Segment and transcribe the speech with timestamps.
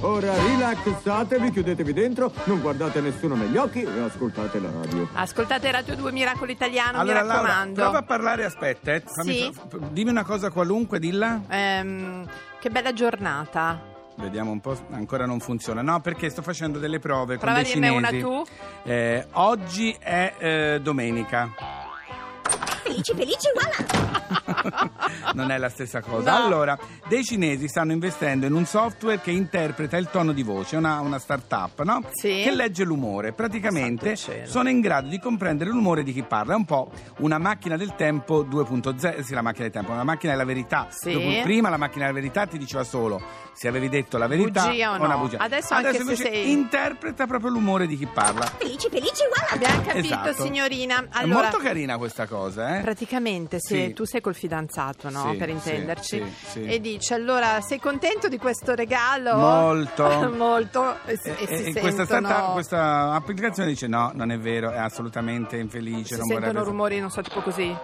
[0.00, 5.08] Ora rilassatevi, chiudetevi dentro, non guardate nessuno negli occhi e ascoltate la radio.
[5.12, 7.80] Ascoltate Radio 2 Miracolo Italiano, Allora, mi Laura, raccomando.
[7.82, 9.02] prova a parlare, aspetta, eh.
[9.04, 9.52] Fammi Sì.
[9.90, 11.40] dimmi una cosa qualunque, dilla.
[11.48, 12.26] Ehm,
[12.60, 13.80] che bella giornata.
[14.16, 15.80] Vediamo un po', ancora non funziona.
[15.82, 18.24] No, perché sto facendo delle prove Prova con a dei dirne una cinesi.
[18.26, 18.42] tu.
[18.82, 21.50] Eh, oggi è eh, domenica.
[22.88, 24.90] Felici, felici, voilà!
[25.34, 26.38] non è la stessa cosa.
[26.38, 26.44] No.
[26.46, 31.00] Allora, dei cinesi stanno investendo in un software che interpreta il tono di voce, una,
[31.00, 32.02] una start-up, no?
[32.12, 32.40] Sì.
[32.42, 33.32] Che legge l'umore.
[33.32, 36.54] Praticamente sono in grado di comprendere l'umore di chi parla.
[36.54, 39.20] È un po' una macchina del tempo 2.0.
[39.20, 40.86] Sì, la macchina del tempo, una macchina della verità.
[40.90, 41.12] Sì.
[41.12, 43.20] Dopo- prima la macchina della verità ti diceva solo
[43.52, 45.18] se avevi detto la verità Bugia o una no.
[45.18, 45.38] bugia.
[45.38, 48.44] Adesso se invece sei- interpreta proprio l'umore di chi parla.
[48.56, 49.50] Felici, felici, voilà!
[49.50, 50.42] Abbiamo capito, Esatto.
[50.44, 51.02] signorina.
[51.02, 52.77] È Allora, molto carina questa cosa, eh?
[52.80, 53.92] Praticamente, se Sì.
[53.92, 55.30] tu sei col fidanzato, no?
[55.30, 59.36] Sì, per intenderci, sì, e dici allora sei contento di questo regalo?
[59.36, 60.30] Molto.
[60.36, 60.96] Molto.
[61.06, 64.78] E, E, e si e questa, startup- questa applicazione dice no, non è vero, è
[64.78, 66.14] assolutamente infelice.
[66.14, 67.74] si non sentono rumori, non so, tipo così,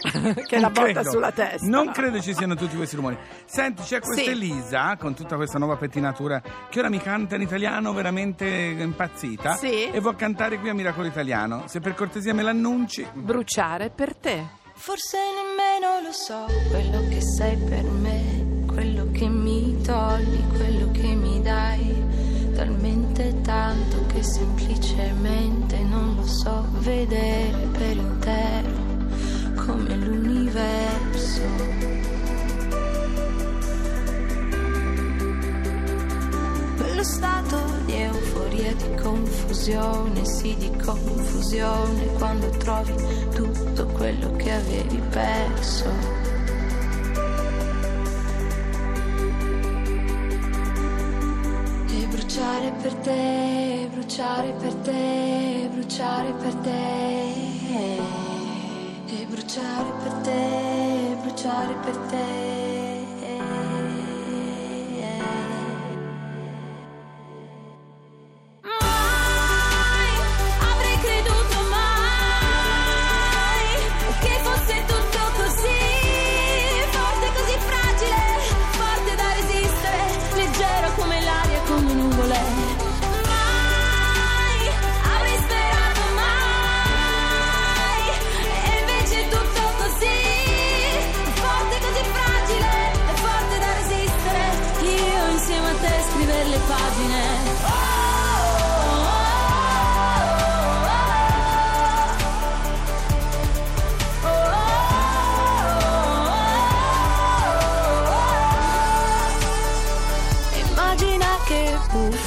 [0.46, 1.02] che la credo.
[1.10, 1.66] sulla testa.
[1.66, 3.16] Non credo ci siano tutti questi rumori.
[3.44, 4.28] Senti, c'è questa Sì.
[4.30, 9.90] Elisa con tutta questa nuova pettinatura che ora mi canta in italiano veramente impazzita Sì.
[9.90, 11.64] e vuol cantare qui a Miracolo Italiano.
[11.66, 13.06] Se per cortesia me l'annunci.
[13.12, 14.44] Bruciare per te.
[14.74, 21.14] Forse nemmeno lo so quello che sei per me, quello che mi togli, quello che
[21.14, 22.04] mi dai,
[22.54, 28.75] talmente tanto che semplicemente non lo so vedere per intero
[29.66, 31.42] come l'universo.
[36.76, 42.94] Quello stato di euforia, di confusione, sì di confusione, quando trovi
[43.34, 46.24] tutto quello che avevi perso.
[52.08, 58.25] Bruciare per te, bruciare per te, bruciare per te.
[59.56, 62.75] Bruciare per te, bruciare per te.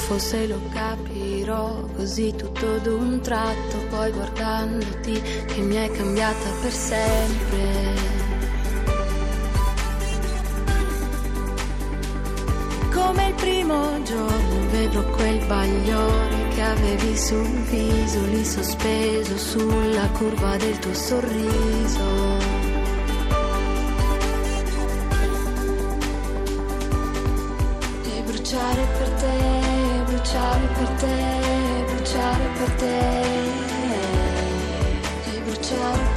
[0.10, 6.72] Buffo se lo capirò così tutto d'un tratto, poi guardandoti che mi hai cambiata per
[6.72, 8.18] sempre.
[12.92, 20.58] Come il primo giorno vedo quel bagliore che avevi sul viso, lì sospeso sulla curva
[20.58, 22.58] del tuo sorriso.
[28.26, 29.59] Bruciare per te,
[30.30, 32.98] bruciare per te, bruciare per te.
[35.26, 36.09] E bruciare per te,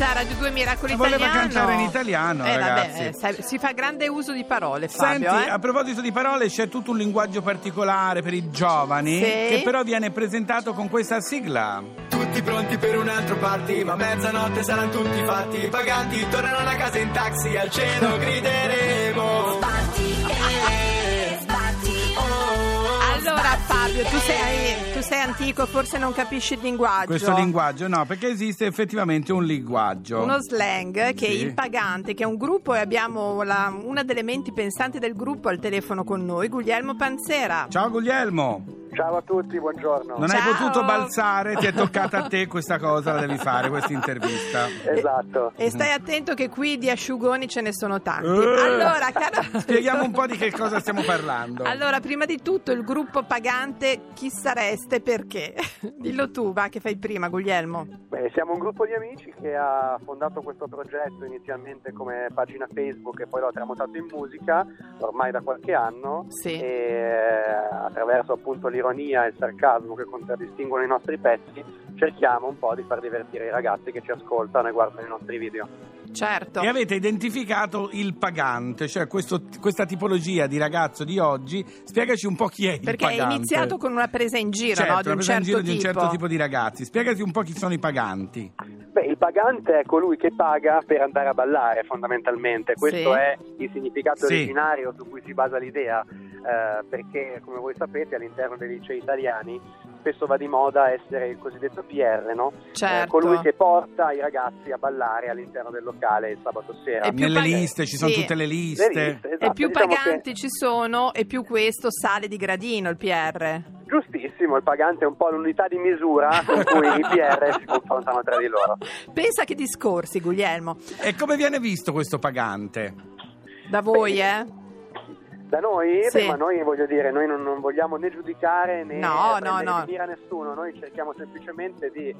[0.00, 1.40] Elisa, Radio 2 Miracoli Voleva Italiano.
[1.40, 2.88] cantare in italiano, eh, ragazzi.
[2.90, 5.44] Vabbè, eh, sai, si fa grande uso di parole, Senti, Fabio.
[5.46, 5.50] eh?
[5.50, 9.20] a proposito di parole, c'è tutto un linguaggio particolare per i giovani Sì.
[9.20, 11.82] che però viene presentato con questa sigla.
[12.08, 15.64] Tutti pronti per un altro party, ma a mezzanotte saranno tutti fatti.
[15.64, 19.58] I paganti torneranno a casa in taxi, al cielo grideremo.
[24.02, 27.06] Tu sei, tu sei antico, forse non capisci il linguaggio.
[27.06, 30.22] Questo linguaggio no, perché esiste effettivamente un linguaggio.
[30.22, 31.42] Uno slang che è Sì.
[31.42, 35.48] il pagante, che è un gruppo e abbiamo la- una delle menti pensanti del gruppo
[35.48, 37.66] al telefono con noi, Guglielmo Panzera.
[37.68, 40.16] Ciao Guglielmo, Ciao a tutti, buongiorno.
[40.18, 40.52] non hai Ciao.
[40.52, 44.66] potuto balzare, ti è toccata a te questa cosa, la devi fare, questa intervista.
[44.84, 45.52] Esatto.
[45.56, 48.26] E stai attento che qui di asciugoni ce ne sono tanti.
[48.26, 48.60] Eh.
[48.60, 49.58] Allora, caro...
[49.60, 51.62] Spieghiamo un po' di che cosa stiamo parlando.
[51.64, 55.54] Allora, prima di tutto il gruppo pagante, chi sareste e perché?
[55.96, 57.86] Dillo tu, va, che fai prima, Guglielmo.
[58.08, 63.20] Beh, siamo un gruppo di amici che ha fondato questo progetto inizialmente come pagina Facebook
[63.20, 64.66] e poi l'ha tramutato in musica
[64.98, 66.60] ormai da qualche anno Sì.
[66.60, 71.62] e eh, attraverso appunto l'ironia e il sarcasmo che contraddistinguono i nostri pezzi
[71.96, 75.36] cerchiamo un po' di far divertire i ragazzi che ci ascoltano e guardano i nostri
[75.38, 75.68] video.
[76.12, 76.60] Certo.
[76.62, 81.64] E avete identificato il pagante, cioè questo- questa tipologia di ragazzo di oggi.
[81.84, 83.34] Spiegaci un po' chi è il Perché è pagante.
[83.36, 85.00] iniziato con una presa in giro, certo, no?
[85.02, 85.92] Di una un presa in certo giro di un tipo.
[85.92, 86.84] certo tipo di ragazzi.
[86.84, 88.52] Spiegati un po' chi sono i paganti.
[88.90, 93.18] Beh, il pagante è colui che paga per andare a ballare fondamentalmente, questo Sì.
[93.18, 94.32] è il significato Sì.
[94.34, 96.04] originario su cui si basa l'idea,
[96.42, 99.60] eh, perché come voi sapete all'interno dei licei italiani
[100.00, 102.52] spesso va di moda essere il cosiddetto PR, no?
[102.72, 103.04] Certo.
[103.04, 107.04] Eh, colui che porta i ragazzi a ballare all'interno del locale il sabato sera.
[107.04, 108.20] E più Nelle pag- liste ci sono sì.
[108.20, 108.88] tutte le Le liste.
[108.88, 112.88] liste, E esatto, più diciamo che- paganti ci sono e più questo sale di gradino
[112.88, 113.60] il PR.
[113.84, 118.22] Giustissimo, il pagante è un po' l'unità di misura con cui i PR si confrontano
[118.22, 118.78] tra di loro.
[119.12, 120.76] Pensa che discorsi, Guglielmo.
[121.02, 122.94] E come viene visto questo pagante?
[123.68, 124.46] Da voi, eh?
[125.50, 126.18] Da noi, Sì.
[126.20, 129.60] Beh, ma noi voglio dire, noi non, non vogliamo né giudicare né No, eh, no,
[129.62, 129.84] no.
[129.84, 132.16] mira nessuno, noi cerchiamo semplicemente di eh,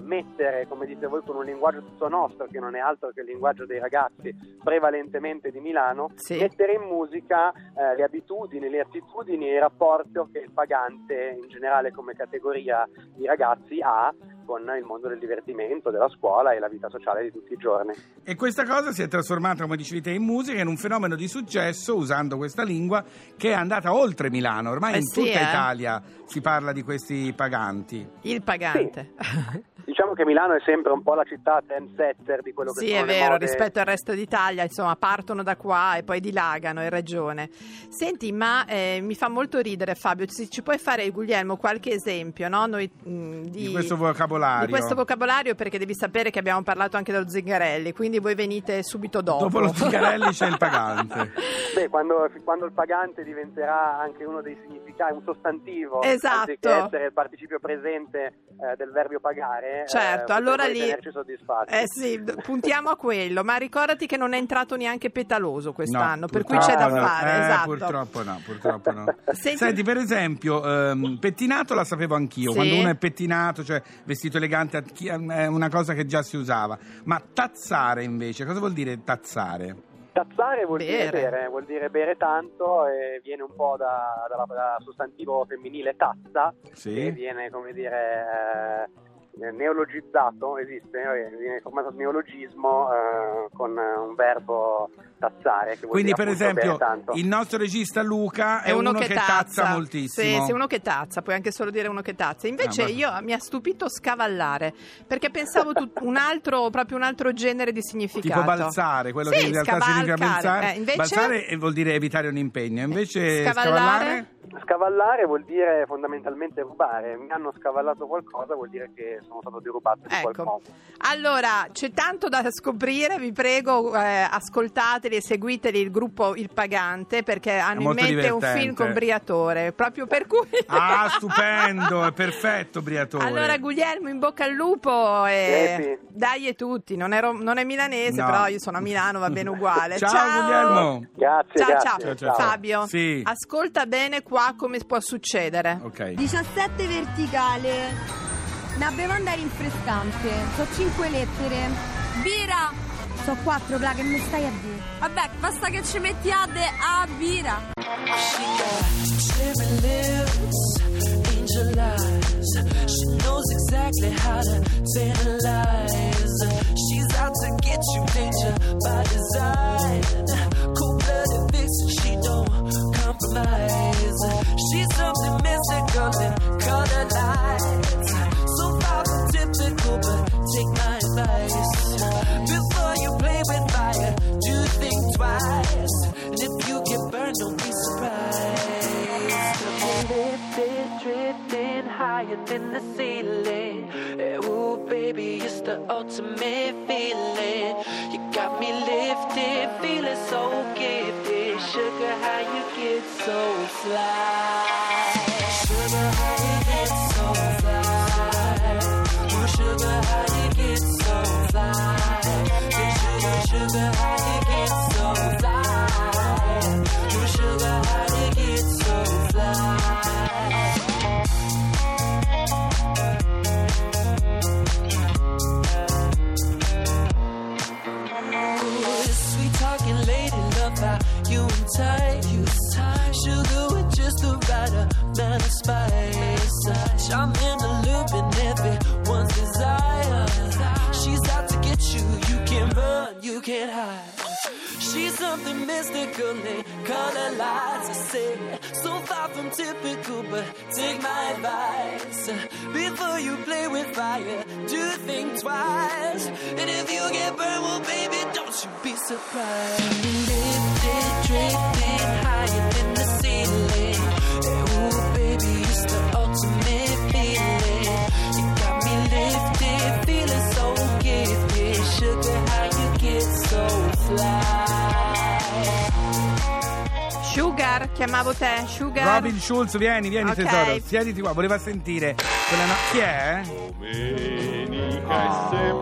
[0.00, 3.26] mettere, come dite voi, con un linguaggio tutto nostro, che non è altro che il
[3.26, 6.38] linguaggio dei ragazzi prevalentemente di Milano, Sì.
[6.38, 11.48] mettere in musica eh, le abitudini, le attitudini e il rapporto che il pagante in
[11.48, 14.12] generale come categoria di ragazzi ha
[14.48, 17.92] con il mondo del divertimento, della scuola e la vita sociale di tutti i giorni.
[18.24, 21.28] E questa cosa si è trasformata, come dicevi te, in musica, in un fenomeno di
[21.28, 23.04] successo usando questa lingua
[23.36, 24.70] che è andata oltre Milano.
[24.70, 25.42] Ormai Eh in sì, tutta eh.
[25.42, 28.08] Italia si parla di questi paganti.
[28.22, 29.12] Il pagante.
[29.84, 33.02] Diciamo che Milano è sempre un po' la città trendsetter di quello che Sì, sono
[33.02, 33.44] è le vero, mode.
[33.46, 37.48] rispetto al resto d'Italia, insomma, partono da qua e poi dilagano, hai ragione.
[37.88, 42.48] Senti, ma eh, mi fa molto ridere, Fabio, ci, ci puoi fare, Guglielmo, qualche esempio,
[42.48, 42.66] no?
[42.66, 44.36] Noi, mh, di, Di questo vocabolario.
[44.64, 48.82] Di questo vocabolario, perché devi sapere che abbiamo parlato anche dello Zingarelli, quindi voi venite
[48.82, 49.44] subito dopo.
[49.44, 51.32] Dopo lo Zingarelli c'è il pagante.
[51.74, 56.38] Beh, quando, quando il pagante diventerà anche uno dei significati, un sostantivo, Esatto.
[56.50, 58.18] anziché essere il participio presente
[58.60, 60.90] eh, del verbo pagare, Certo, eh, allora lì-.
[60.90, 66.26] Eh sì, puntiamo a quello, ma ricordati che non è entrato neanche petaloso quest'anno, No,
[66.26, 67.66] per cui c'è da fare, Eh, esatto.
[67.68, 69.04] Purtroppo no, purtroppo no.
[69.32, 72.50] Senti- Senti, per esempio, ehm, pettinato la sapevo anch'io.
[72.50, 72.56] Sì.
[72.56, 74.84] Quando uno è pettinato, cioè vestito elegante,
[75.28, 76.78] è una cosa che già si usava.
[77.04, 79.74] Ma tazzare invece, cosa vuol dire tazzare?
[80.12, 81.10] Tazzare vuol Bere.
[81.10, 85.94] dire bere, vuol dire bere tanto e viene un po' da- dalla- dal sostantivo femminile
[85.96, 86.92] tazza, Sì.
[86.94, 89.07] che viene, come dire, eh,
[89.38, 95.72] neologizzato, esiste, eh, viene formato neologismo eh, con eh, un verbo tazzare.
[95.72, 96.78] Che vuol Quindi, dire per esempio,
[97.14, 100.38] il nostro regista Luca è, uno, che, tazza, moltissimo.
[100.40, 102.46] Sì, sì, uno che tazza, puoi anche solo dire uno che tazza.
[102.46, 104.72] Invece Ah, io mi ha stupito scavallare,
[105.06, 108.28] perché pensavo tut- un altro, proprio un altro genere di significato.
[108.28, 110.72] Tipo balzare, quello Sì, che in realtà significa balzare.
[110.72, 113.66] Eh, invece- Balzare eh, vuol dire evitare un impegno, invece Scavallare?
[113.68, 117.16] scavallare Scavallare vuol dire fondamentalmente rubare.
[117.16, 120.30] Mi hanno scavallato qualcosa, vuol dire che sono stato derubato di Ecco.
[120.32, 120.72] qualcosa.
[121.10, 127.22] Allora, c'è tanto da scoprire, vi prego, eh, ascoltateli e seguiteli il gruppo Il Pagante
[127.22, 128.58] perché hanno in mente un divertente.
[128.60, 130.36] film con Briatore, proprio per cui...
[130.70, 133.24] Ah, stupendo, è perfetto, Briatore.
[133.26, 137.58] Allora Guglielmo, in bocca al lupo e Eh, dai e tutti, non è, ro- non
[137.58, 138.26] è milanese, No.
[138.26, 139.96] però io sono a Milano, va bene uguale.
[139.98, 141.06] Ciao, Guglielmo.
[141.14, 141.88] Grazie, Ciao, grazie.
[141.88, 141.98] ciao.
[142.14, 142.34] Ciao, ciao.
[142.48, 143.22] Fabio, Sì.
[143.24, 145.80] ascolta bene qua come può succedere.
[145.82, 146.12] Ok.
[146.12, 148.16] 17 verticale.
[148.76, 150.30] Una bevanda rinfrescante.
[150.56, 151.70] So 5 lettere.
[152.22, 152.86] Bira!
[153.24, 154.80] So 4, bla, che mi stai a dire?
[155.00, 157.76] Vabbè, basta che ci metti a de a bira.
[159.38, 160.60] cherry lips,
[161.34, 162.50] angel eyes.
[162.94, 164.56] She knows exactly how to
[164.94, 166.40] tantalize.
[166.84, 168.54] She's out to get you, danger
[168.84, 170.57] by design.
[176.12, 177.87] something colored light.
[236.48, 237.10] Spice.
[237.12, 240.26] I'm in the loop and everyone's desire.
[240.92, 242.04] She's out to get you.
[242.30, 244.28] You can't run, you can't hide.
[244.80, 247.88] She's something mystical, they color lights.
[247.90, 248.38] I say,
[248.72, 252.30] so far from typical, but take my advice.
[252.72, 256.26] Before you play with fire, do think twice.
[256.26, 259.98] And if you get burned, well, baby, don't you be surprised.
[277.98, 279.04] Chiamavo te, Sugar.
[279.16, 280.36] Robin Schulz, vieni, vieni Ok.
[280.36, 282.14] tesoro, siediti qua, voleva sentire
[282.48, 283.42] quella no- Chi è?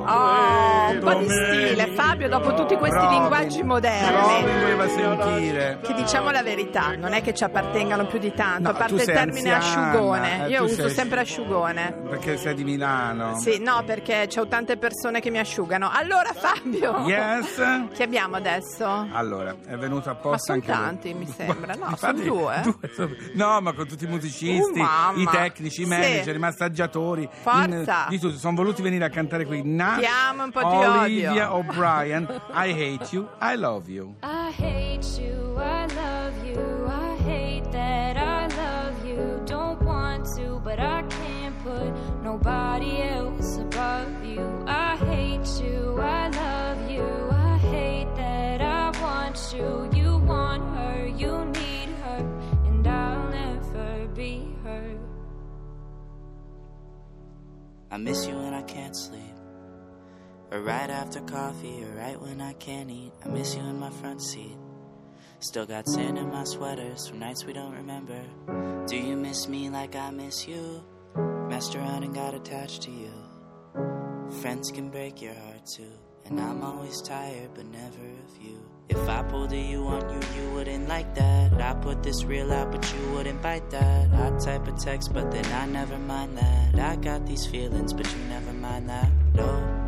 [0.06, 3.18] Oh, un po' di stile, Fabio, dopo tutti questi Robin.
[3.20, 4.16] linguaggi moderni.
[4.40, 5.78] Robin voleva sentire.
[5.82, 8.94] Che diciamo la verità, non è che ci appartengano più di tanto, No, a parte
[8.94, 10.44] tu il sei termine anziana, asciugone.
[10.46, 11.92] eh, Io tu uso sei- sempre asciugone.
[12.08, 13.38] Perché sei di Milano.
[13.38, 15.90] Sì, no, perché c'ho tante persone che mi asciugano.
[15.92, 17.88] Allora, Fabio, Yes?
[17.92, 19.08] chi abbiamo adesso?
[19.12, 20.80] Allora, è venuto apposta Ma sono anche lui.
[20.84, 21.74] tanti, mi sembra.
[21.74, 22.62] No, Infatti, sono due.
[22.94, 25.20] sono- No, ma con tutti i musicisti, mamma.
[25.20, 25.90] i tecnici, i Sì.
[25.90, 27.28] manager, i massaggiatori.
[27.42, 27.64] Forza.
[27.66, 28.36] in- di tutto.
[28.38, 29.62] Sono voluti venire a cantare qui.
[29.64, 31.48] Nash, Ti amo, un po' di Olivia.
[31.52, 34.14] O'Brien, I hate you, I love you.
[34.22, 39.42] I hate you, I love you, I hate that I love you.
[39.46, 44.64] Don't want to, but I can't put nobody else above you.
[44.66, 49.90] I hate you, I love you, I hate that I want you.
[49.94, 52.18] You want her, you need her,
[52.66, 54.98] and I'll never be her.
[57.90, 59.25] I miss you when I can't sleep.
[60.52, 63.12] Or right after coffee, or right when I can't eat.
[63.24, 64.56] I miss you in my front seat.
[65.40, 68.20] Still got sand in my sweaters from nights we don't remember.
[68.86, 70.82] Do you miss me like I miss you?
[71.48, 73.12] Messed around and got attached to you.
[74.40, 75.92] Friends can break your heart too.
[76.24, 78.58] And I'm always tired, but never of you.
[78.88, 81.60] If I pulled a you on you, you wouldn't like that.
[81.60, 84.12] I put this real out, but you wouldn't bite that.
[84.12, 86.78] I type a text, but then I never mind that.
[86.78, 89.10] I got these feelings, but you never mind that.
[89.34, 89.85] No,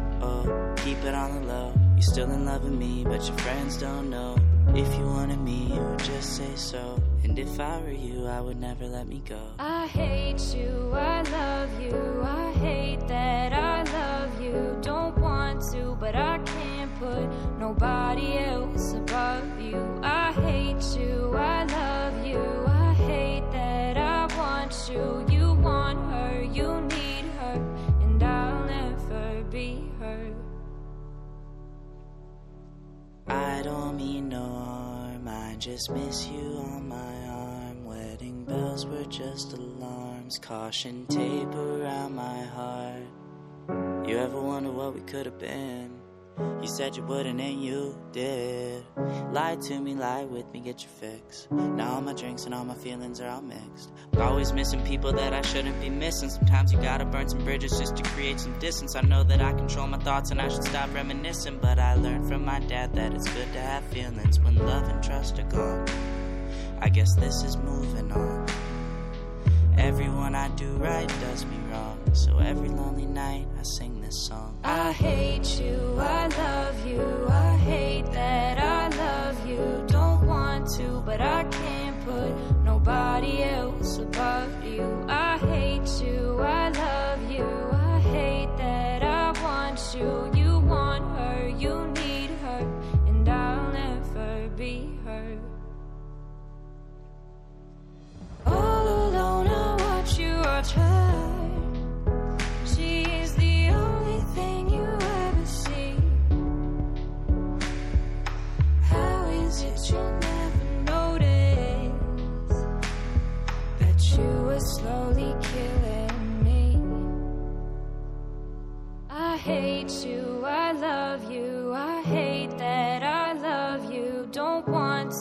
[0.76, 1.73] keep it on the low.
[1.95, 4.37] You're still in love with me, but your friends don't know.
[4.75, 7.02] If you wanted me, you would just say so.
[7.25, 9.40] And if I were you, I would never let me go.
[9.59, 14.78] I hate you, I love you, I hate that I love you.
[14.83, 17.26] Don't want to, but I can't put
[17.59, 20.00] nobody else above you.
[20.02, 25.28] I hate you, I love you, I hate that I want you.
[33.59, 37.85] I don't mean no harm, I just miss you on my arm.
[37.85, 43.03] Wedding bells were just alarms, caution tape around my heart.
[44.09, 45.98] You ever wonder what we could have been?
[46.38, 48.85] You said you wouldn't, and you did.
[49.33, 51.49] Lie to me, lie with me, get your fix.
[51.50, 53.90] Now all my drinks and all my feelings are all mixed.
[54.16, 56.30] Always missing people that I shouldn't be missing.
[56.30, 58.95] Sometimes you gotta burn some bridges just to create some distance.
[58.95, 61.59] I know that I control my thoughts and I should stop reminiscing.
[61.59, 65.02] But I learned from my dad that it's good to have feelings when love and
[65.02, 65.87] trust are gone.
[66.80, 68.47] I guess this is moving on.
[69.76, 71.99] Everyone I do right does me wrong.
[72.12, 74.59] So every lonely night I sing this song.
[74.65, 79.85] I hate you, I love you, I hate that I love you.
[79.87, 82.33] Don't want to, but I can't put
[82.65, 85.05] nobody else above you.
[85.09, 90.38] I hate you, I love you, I hate that I want you.